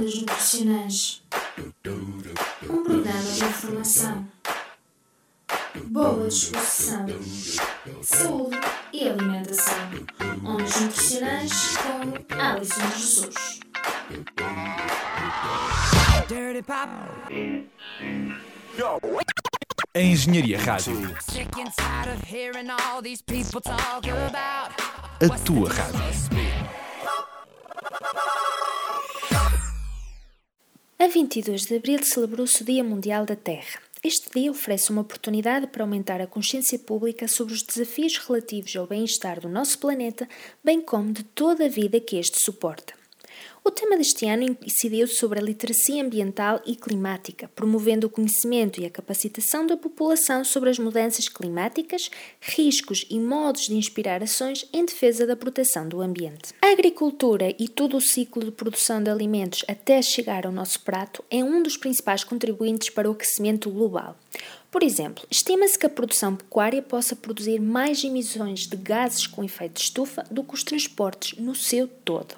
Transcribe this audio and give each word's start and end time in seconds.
Ondas 0.00 0.14
Nutricionais 0.14 1.22
Um 2.70 2.82
programa 2.84 3.22
de 3.22 3.44
informação, 3.44 4.28
boa 5.88 6.26
disposição, 6.26 7.06
saúde 8.02 8.56
e 8.94 9.10
alimentação. 9.10 9.76
Ondas 10.42 10.80
Nutricionais 10.80 11.76
com 11.76 12.34
Alison 12.42 12.90
Jesus. 12.96 13.60
A 19.94 20.00
Engenharia 20.00 20.58
Rádio. 20.58 21.14
A 25.20 25.38
tua 25.40 25.68
rádio. 25.68 26.79
A 31.02 31.08
22 31.08 31.64
de 31.64 31.76
abril 31.76 32.04
celebrou-se 32.04 32.60
o 32.60 32.64
Dia 32.66 32.84
Mundial 32.84 33.24
da 33.24 33.34
Terra. 33.34 33.80
Este 34.04 34.28
dia 34.38 34.50
oferece 34.50 34.90
uma 34.90 35.00
oportunidade 35.00 35.66
para 35.66 35.82
aumentar 35.82 36.20
a 36.20 36.26
consciência 36.26 36.78
pública 36.78 37.26
sobre 37.26 37.54
os 37.54 37.62
desafios 37.62 38.18
relativos 38.18 38.76
ao 38.76 38.86
bem-estar 38.86 39.40
do 39.40 39.48
nosso 39.48 39.78
planeta, 39.78 40.28
bem 40.62 40.78
como 40.82 41.10
de 41.10 41.24
toda 41.24 41.64
a 41.64 41.68
vida 41.70 41.98
que 42.00 42.16
este 42.16 42.44
suporta. 42.44 42.99
O 43.62 43.70
tema 43.70 43.98
deste 43.98 44.26
ano 44.26 44.56
incidiu 44.64 45.06
sobre 45.06 45.38
a 45.38 45.42
literacia 45.42 46.02
ambiental 46.02 46.62
e 46.64 46.74
climática, 46.74 47.50
promovendo 47.54 48.06
o 48.06 48.10
conhecimento 48.10 48.80
e 48.80 48.86
a 48.86 48.90
capacitação 48.90 49.66
da 49.66 49.76
população 49.76 50.42
sobre 50.44 50.70
as 50.70 50.78
mudanças 50.78 51.28
climáticas, 51.28 52.10
riscos 52.40 53.04
e 53.10 53.20
modos 53.20 53.66
de 53.66 53.74
inspirar 53.74 54.22
ações 54.22 54.66
em 54.72 54.86
defesa 54.86 55.26
da 55.26 55.36
proteção 55.36 55.86
do 55.86 56.00
ambiente. 56.00 56.54
A 56.62 56.72
agricultura 56.72 57.54
e 57.58 57.68
todo 57.68 57.98
o 57.98 58.00
ciclo 58.00 58.42
de 58.42 58.50
produção 58.50 59.02
de 59.02 59.10
alimentos 59.10 59.62
até 59.68 60.00
chegar 60.00 60.46
ao 60.46 60.52
nosso 60.52 60.80
prato 60.80 61.22
é 61.30 61.44
um 61.44 61.62
dos 61.62 61.76
principais 61.76 62.24
contribuintes 62.24 62.88
para 62.88 63.10
o 63.10 63.12
aquecimento 63.12 63.70
global. 63.70 64.16
Por 64.70 64.82
exemplo, 64.82 65.26
estima-se 65.30 65.78
que 65.78 65.84
a 65.84 65.90
produção 65.90 66.34
pecuária 66.34 66.80
possa 66.80 67.14
produzir 67.14 67.60
mais 67.60 68.02
emissões 68.04 68.66
de 68.66 68.76
gases 68.76 69.26
com 69.26 69.44
efeito 69.44 69.74
de 69.74 69.80
estufa 69.82 70.24
do 70.30 70.42
que 70.42 70.54
os 70.54 70.64
transportes 70.64 71.38
no 71.38 71.54
seu 71.54 71.86
todo. 71.86 72.36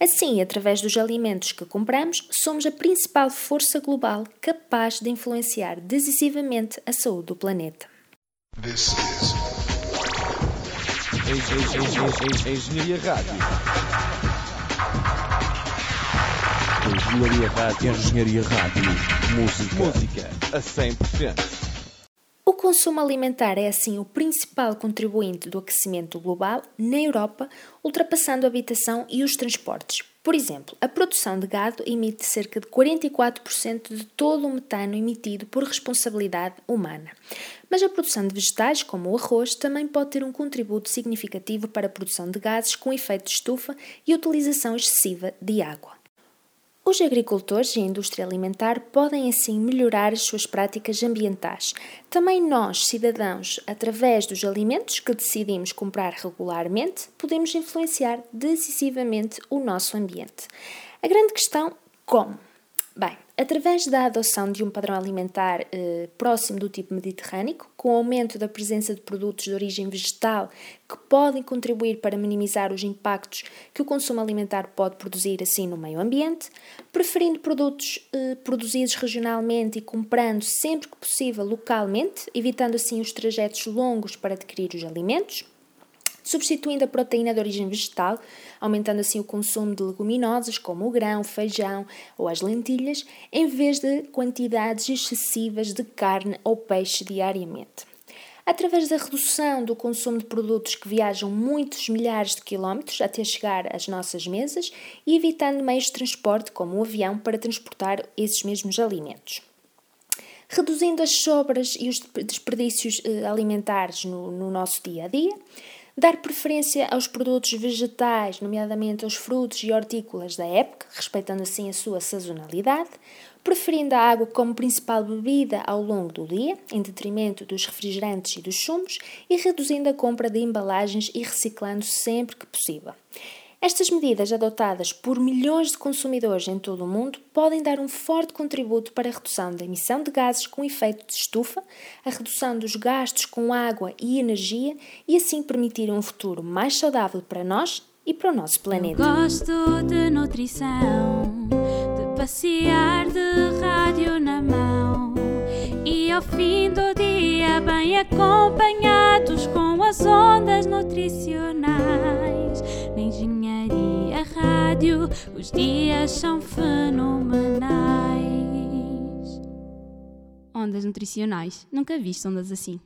Assim, 0.00 0.40
através 0.40 0.80
dos 0.80 0.96
alimentos 0.96 1.52
que 1.52 1.64
compramos, 1.64 2.28
somos 2.30 2.66
a 2.66 2.70
principal 2.70 3.30
força 3.30 3.80
global 3.80 4.24
capaz 4.40 5.00
de 5.00 5.10
influenciar 5.10 5.80
decisivamente 5.80 6.80
a 6.86 6.92
saúde 6.92 7.26
do 7.26 7.36
planeta. 7.36 7.86
This 8.60 8.88
is... 8.88 9.52
Engenharia 11.32 12.98
Rádio. 12.98 13.32
Engenharia 16.94 17.48
Rádio. 17.48 17.90
Engenharia 17.90 18.42
Rádio. 18.42 18.82
Música. 19.36 19.76
Música 19.76 20.30
a 20.52 20.60
100%. 20.60 21.61
O 22.72 22.74
consumo 22.74 23.00
alimentar 23.00 23.58
é 23.58 23.68
assim 23.68 23.98
o 23.98 24.04
principal 24.04 24.74
contribuinte 24.74 25.46
do 25.46 25.58
aquecimento 25.58 26.18
global 26.18 26.62
na 26.78 26.96
Europa, 26.96 27.46
ultrapassando 27.84 28.46
a 28.46 28.48
habitação 28.48 29.04
e 29.10 29.22
os 29.22 29.36
transportes. 29.36 30.02
Por 30.22 30.34
exemplo, 30.34 30.74
a 30.80 30.88
produção 30.88 31.38
de 31.38 31.46
gado 31.46 31.84
emite 31.86 32.24
cerca 32.24 32.58
de 32.58 32.66
44% 32.68 33.94
de 33.94 34.06
todo 34.06 34.46
o 34.46 34.54
metano 34.54 34.94
emitido 34.94 35.44
por 35.44 35.64
responsabilidade 35.64 36.54
humana. 36.66 37.10
Mas 37.70 37.82
a 37.82 37.90
produção 37.90 38.26
de 38.26 38.34
vegetais, 38.34 38.82
como 38.82 39.10
o 39.10 39.18
arroz, 39.18 39.54
também 39.54 39.86
pode 39.86 40.12
ter 40.12 40.24
um 40.24 40.32
contributo 40.32 40.88
significativo 40.88 41.68
para 41.68 41.88
a 41.88 41.90
produção 41.90 42.30
de 42.30 42.38
gases 42.38 42.74
com 42.74 42.90
efeito 42.90 43.26
de 43.26 43.32
estufa 43.32 43.76
e 44.06 44.14
utilização 44.14 44.76
excessiva 44.76 45.34
de 45.42 45.60
água. 45.60 46.01
Os 46.92 47.00
agricultores 47.00 47.74
e 47.74 47.80
a 47.80 47.84
indústria 47.84 48.22
alimentar 48.22 48.78
podem 48.78 49.26
assim 49.30 49.58
melhorar 49.58 50.12
as 50.12 50.20
suas 50.20 50.44
práticas 50.44 51.02
ambientais. 51.02 51.72
Também 52.10 52.38
nós, 52.46 52.84
cidadãos, 52.84 53.58
através 53.66 54.26
dos 54.26 54.44
alimentos 54.44 55.00
que 55.00 55.14
decidimos 55.14 55.72
comprar 55.72 56.12
regularmente, 56.12 57.08
podemos 57.16 57.54
influenciar 57.54 58.22
decisivamente 58.30 59.40
o 59.48 59.58
nosso 59.58 59.96
ambiente. 59.96 60.46
A 61.02 61.08
grande 61.08 61.32
questão, 61.32 61.74
como? 62.04 62.38
Bem, 62.94 63.16
através 63.38 63.86
da 63.86 64.04
adoção 64.04 64.52
de 64.52 64.62
um 64.62 64.68
padrão 64.68 64.94
alimentar 64.94 65.66
eh, 65.72 66.10
próximo 66.18 66.58
do 66.58 66.68
tipo 66.68 66.92
mediterrâneo, 66.92 67.56
com 67.74 67.88
o 67.88 67.96
aumento 67.96 68.38
da 68.38 68.46
presença 68.46 68.94
de 68.94 69.00
produtos 69.00 69.46
de 69.46 69.54
origem 69.54 69.88
vegetal 69.88 70.50
que 70.86 70.98
podem 71.08 71.42
contribuir 71.42 72.00
para 72.02 72.18
minimizar 72.18 72.70
os 72.70 72.82
impactos 72.82 73.44
que 73.72 73.80
o 73.80 73.84
consumo 73.84 74.20
alimentar 74.20 74.68
pode 74.76 74.96
produzir 74.96 75.42
assim 75.42 75.66
no 75.66 75.78
meio 75.78 75.98
ambiente, 75.98 76.50
preferindo 76.92 77.38
produtos 77.38 78.06
eh, 78.12 78.34
produzidos 78.34 78.94
regionalmente 78.94 79.78
e 79.78 79.82
comprando 79.82 80.42
sempre 80.42 80.88
que 80.88 80.96
possível 80.98 81.46
localmente, 81.46 82.30
evitando 82.34 82.74
assim 82.74 83.00
os 83.00 83.10
trajetos 83.10 83.64
longos 83.64 84.16
para 84.16 84.34
adquirir 84.34 84.70
os 84.74 84.84
alimentos 84.84 85.44
substituindo 86.22 86.84
a 86.84 86.88
proteína 86.88 87.32
de 87.34 87.40
origem 87.40 87.68
vegetal, 87.68 88.18
aumentando 88.60 89.00
assim 89.00 89.20
o 89.20 89.24
consumo 89.24 89.74
de 89.74 89.82
leguminosas 89.82 90.58
como 90.58 90.86
o 90.86 90.90
grão, 90.90 91.24
feijão 91.24 91.86
ou 92.16 92.28
as 92.28 92.40
lentilhas, 92.40 93.04
em 93.32 93.46
vez 93.46 93.80
de 93.80 94.02
quantidades 94.04 94.88
excessivas 94.88 95.72
de 95.72 95.84
carne 95.84 96.38
ou 96.44 96.56
peixe 96.56 97.04
diariamente. 97.04 97.92
Através 98.44 98.88
da 98.88 98.96
redução 98.96 99.64
do 99.64 99.76
consumo 99.76 100.18
de 100.18 100.24
produtos 100.24 100.74
que 100.74 100.88
viajam 100.88 101.30
muitos 101.30 101.88
milhares 101.88 102.34
de 102.34 102.42
quilómetros 102.42 103.00
até 103.00 103.22
chegar 103.22 103.74
às 103.74 103.86
nossas 103.86 104.26
mesas 104.26 104.72
e 105.06 105.16
evitando 105.16 105.62
meios 105.62 105.84
de 105.84 105.92
transporte 105.92 106.50
como 106.50 106.76
o 106.76 106.82
avião 106.82 107.16
para 107.16 107.38
transportar 107.38 108.04
esses 108.16 108.42
mesmos 108.42 108.78
alimentos 108.80 109.42
reduzindo 110.52 111.02
as 111.02 111.22
sobras 111.22 111.76
e 111.80 111.88
os 111.88 111.98
desperdícios 111.98 113.00
eh, 113.04 113.24
alimentares 113.24 114.04
no, 114.04 114.30
no, 114.30 114.50
nosso 114.50 114.82
dia 114.84 115.04
a 115.04 115.08
dia, 115.08 115.34
Dar 115.96 116.16
preferência 116.22 116.88
aos 116.90 117.06
produtos 117.06 117.52
vegetais, 117.52 118.40
nomeadamente 118.40 119.04
aos 119.04 119.14
frutos 119.14 119.62
e 119.62 119.70
hortícolas 119.70 120.36
da 120.36 120.46
época, 120.46 120.86
respeitando 120.94 121.42
assim 121.42 121.68
a 121.68 121.72
sua 121.74 122.00
sazonalidade, 122.00 122.88
preferindo 123.44 123.94
a 123.94 123.98
água 123.98 124.26
como 124.26 124.54
principal 124.54 125.04
bebida 125.04 125.62
ao 125.66 125.82
longo 125.82 126.10
do 126.10 126.26
dia, 126.26 126.56
em 126.72 126.80
detrimento 126.80 127.44
dos 127.44 127.66
refrigerantes 127.66 128.36
e 128.36 128.40
dos 128.40 128.56
sumos, 128.56 128.98
e 129.28 129.36
reduzindo 129.36 129.86
a 129.90 129.92
compra 129.92 130.30
de 130.30 130.38
embalagens 130.38 131.10
e 131.14 131.22
reciclando 131.22 131.84
sempre 131.84 132.36
que 132.36 132.46
possível. 132.46 132.94
Estas 133.64 133.90
medidas 133.90 134.32
adotadas 134.32 134.92
por 134.92 135.20
milhões 135.20 135.70
de 135.70 135.78
consumidores 135.78 136.48
em 136.48 136.58
todo 136.58 136.82
o 136.82 136.86
mundo 136.86 137.20
podem 137.32 137.62
dar 137.62 137.78
um 137.78 137.86
forte 137.86 138.32
contributo 138.32 138.92
para 138.92 139.08
a 139.08 139.12
redução 139.12 139.54
da 139.54 139.64
emissão 139.64 140.02
de 140.02 140.10
gases 140.10 140.48
com 140.48 140.64
efeito 140.64 141.06
de 141.06 141.12
estufa, 141.12 141.62
a 142.04 142.10
redução 142.10 142.58
dos 142.58 142.74
gastos 142.74 143.24
com 143.24 143.52
água 143.52 143.94
e 144.02 144.18
energia 144.18 144.76
e 145.06 145.16
assim 145.16 145.44
permitir 145.44 145.92
um 145.92 146.02
futuro 146.02 146.42
mais 146.42 146.76
saudável 146.76 147.22
para 147.22 147.44
nós 147.44 147.86
e 148.04 148.12
para 148.12 148.32
o 148.32 148.34
nosso 148.34 148.58
planeta. 148.58 149.00
Eu 149.00 149.14
gosto 149.14 149.82
de 149.84 150.10
nutrição, 150.10 151.22
de 151.48 152.18
passear 152.18 153.08
de 153.10 153.60
rádio 153.60 154.18
na 154.18 154.42
mão 154.42 155.14
e 155.86 156.10
ao 156.10 156.20
fim 156.20 156.68
do 156.68 156.92
dia 156.96 157.60
bem 157.60 157.96
acompanhados 157.96 159.46
com 159.46 159.80
as 159.84 160.04
ondas 160.04 160.66
nutricionais 160.66 162.41
rádio, 164.32 165.08
os 165.34 165.50
dias 165.50 166.10
são 166.10 166.40
fenomenais. 166.40 167.70
Ondas 170.54 170.84
nutricionais, 170.84 171.66
nunca 171.72 171.98
viste 171.98 172.26
ondas 172.26 172.50
assim. 172.50 172.80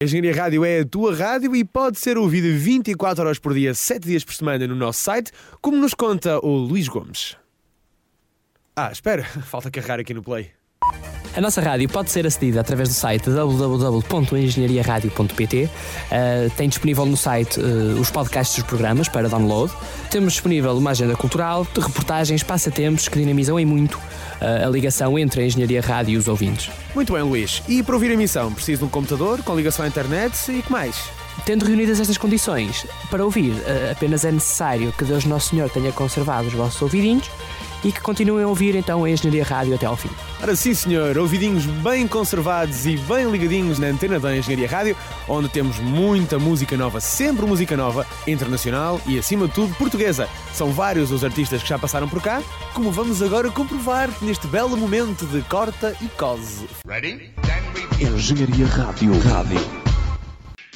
A 0.00 0.04
Engenharia 0.04 0.34
Rádio 0.34 0.64
é 0.64 0.80
a 0.80 0.84
tua 0.84 1.14
rádio 1.14 1.54
e 1.54 1.64
pode 1.64 1.98
ser 1.98 2.18
ouvida 2.18 2.48
24 2.48 3.24
horas 3.24 3.38
por 3.38 3.54
dia, 3.54 3.72
7 3.72 4.04
dias 4.04 4.24
por 4.24 4.34
semana 4.34 4.66
no 4.66 4.74
nosso 4.74 5.00
site, 5.00 5.30
como 5.60 5.76
nos 5.76 5.94
conta 5.94 6.44
o 6.44 6.56
Luís 6.56 6.88
Gomes. 6.88 7.36
Ah, 8.74 8.90
espera, 8.90 9.24
falta 9.46 9.70
carregar 9.70 10.00
aqui 10.00 10.12
no 10.12 10.22
play. 10.22 10.50
A 11.34 11.40
nossa 11.40 11.62
rádio 11.62 11.88
pode 11.88 12.10
ser 12.10 12.26
acedida 12.26 12.60
através 12.60 12.90
do 12.90 12.94
site 12.94 13.30
www.engenhariaradio.pt. 13.30 15.64
Uh, 15.64 15.70
tem 16.58 16.68
disponível 16.68 17.06
no 17.06 17.16
site 17.16 17.58
uh, 17.58 17.98
os 17.98 18.10
podcasts 18.10 18.56
dos 18.56 18.66
programas 18.66 19.08
para 19.08 19.30
download. 19.30 19.72
Temos 20.10 20.34
disponível 20.34 20.76
uma 20.76 20.90
agenda 20.90 21.16
cultural, 21.16 21.66
de 21.72 21.80
reportagens, 21.80 22.42
passatempos 22.42 23.08
que 23.08 23.18
dinamizam 23.18 23.58
em 23.58 23.64
muito 23.64 23.94
uh, 23.94 24.66
a 24.66 24.68
ligação 24.68 25.18
entre 25.18 25.40
a 25.40 25.46
Engenharia 25.46 25.80
Rádio 25.80 26.12
e 26.12 26.18
os 26.18 26.28
ouvintes. 26.28 26.70
Muito 26.94 27.14
bem, 27.14 27.22
Luís. 27.22 27.62
E 27.66 27.82
para 27.82 27.94
ouvir 27.94 28.10
a 28.10 28.14
emissão, 28.14 28.52
preciso 28.52 28.80
de 28.80 28.84
um 28.84 28.90
computador 28.90 29.42
com 29.42 29.56
ligação 29.56 29.86
à 29.86 29.88
internet 29.88 30.52
e 30.52 30.60
que 30.60 30.70
mais? 30.70 31.02
Tendo 31.46 31.64
reunidas 31.64 31.98
estas 31.98 32.18
condições, 32.18 32.86
para 33.10 33.24
ouvir 33.24 33.54
apenas 33.90 34.22
é 34.26 34.30
necessário 34.30 34.92
que 34.92 35.02
Deus 35.02 35.24
Nosso 35.24 35.48
Senhor 35.48 35.70
tenha 35.70 35.90
conservado 35.92 36.48
os 36.48 36.52
vossos 36.52 36.82
ouvidinhos 36.82 37.30
e 37.82 37.90
que 37.90 38.02
continuem 38.02 38.44
a 38.44 38.48
ouvir 38.48 38.76
então 38.76 39.02
a 39.02 39.10
Engenharia 39.10 39.42
Rádio 39.42 39.74
até 39.74 39.86
ao 39.86 39.96
fim. 39.96 40.10
Ora 40.42 40.56
sim, 40.56 40.74
senhor, 40.74 41.16
ouvidinhos 41.18 41.64
bem 41.66 42.08
conservados 42.08 42.84
e 42.84 42.96
bem 42.96 43.30
ligadinhos 43.30 43.78
na 43.78 43.86
antena 43.86 44.18
da 44.18 44.36
Engenharia 44.36 44.68
Rádio, 44.68 44.96
onde 45.28 45.48
temos 45.48 45.78
muita 45.78 46.36
música 46.36 46.76
nova, 46.76 47.00
sempre 47.00 47.46
música 47.46 47.76
nova, 47.76 48.04
internacional 48.26 49.00
e, 49.06 49.16
acima 49.16 49.46
de 49.46 49.54
tudo, 49.54 49.72
portuguesa. 49.76 50.28
São 50.52 50.72
vários 50.72 51.12
os 51.12 51.22
artistas 51.22 51.62
que 51.62 51.68
já 51.68 51.78
passaram 51.78 52.08
por 52.08 52.20
cá, 52.20 52.42
como 52.74 52.90
vamos 52.90 53.22
agora 53.22 53.52
comprovar 53.52 54.10
neste 54.20 54.48
belo 54.48 54.76
momento 54.76 55.24
de 55.26 55.42
corta 55.42 55.96
e 56.00 56.08
cose. 56.08 56.66
Engenharia 58.00 58.66
Rádio. 58.66 59.16
Rádio. 59.20 59.81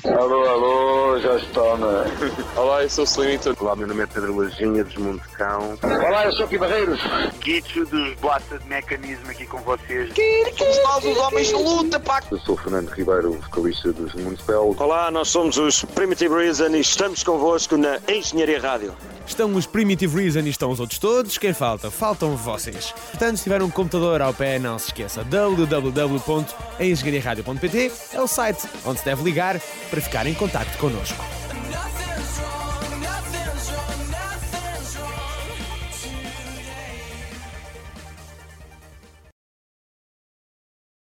Alô, 0.04 0.44
alô, 0.44 1.18
já 1.20 1.36
está, 1.36 1.76
não 1.78 2.02
é? 2.02 2.04
Olá, 2.60 2.82
eu 2.82 2.90
sou 2.90 3.04
o 3.04 3.06
Slimito. 3.06 3.56
Olá, 3.58 3.74
meu 3.74 3.86
nome 3.88 4.02
é 4.02 4.06
Pedro 4.06 4.36
Lajinha, 4.36 4.84
dos 4.84 4.94
Montecão. 4.96 5.78
Olá, 5.82 6.26
eu 6.26 6.32
sou 6.32 6.46
Pi 6.46 6.58
Barreiros. 6.58 7.00
Guicho 7.40 7.86
dos 7.86 8.12
Bosta 8.20 8.58
de 8.58 8.68
Mecanismo 8.68 9.30
aqui 9.30 9.46
com 9.46 9.56
vocês. 9.58 10.12
Somos 10.56 10.76
nós 10.82 11.02
os 11.04 11.16
homens 11.16 11.48
de 11.48 11.54
luta, 11.54 11.98
pá! 11.98 12.20
Eu 12.30 12.38
sou 12.40 12.54
o 12.54 12.58
Fernando 12.58 12.90
Ribeiro, 12.90 13.32
vocalista 13.32 13.90
dos 13.92 14.12
Municipal. 14.14 14.74
Olá, 14.78 15.10
nós 15.10 15.28
somos 15.28 15.56
os 15.56 15.82
Primitive 15.84 16.34
Reason 16.34 16.68
e 16.68 16.80
estamos 16.80 17.22
convosco 17.24 17.76
na 17.78 17.98
Engenharia 18.06 18.60
Rádio. 18.60 18.94
Estão 19.26 19.52
os 19.56 19.66
Primitive 19.66 20.22
Reason 20.22 20.38
e 20.40 20.50
estão 20.50 20.70
os 20.70 20.78
outros 20.78 21.00
todos. 21.00 21.36
Quem 21.36 21.52
falta? 21.52 21.90
Faltam 21.90 22.36
vocês. 22.36 22.94
Portanto, 23.10 23.38
se 23.38 23.42
tiver 23.42 23.60
um 23.60 23.68
computador 23.68 24.22
ao 24.22 24.32
pé, 24.32 24.56
não 24.60 24.78
se 24.78 24.86
esqueça. 24.86 25.24
www.engenhariaradio.pt 25.24 27.92
é 28.12 28.20
o 28.20 28.28
site 28.28 28.68
onde 28.84 29.00
se 29.00 29.04
deve 29.04 29.24
ligar 29.24 29.60
para 29.90 29.95
ficar 30.00 30.26
em 30.26 30.34
contacto 30.34 30.78
connosco. 30.78 31.35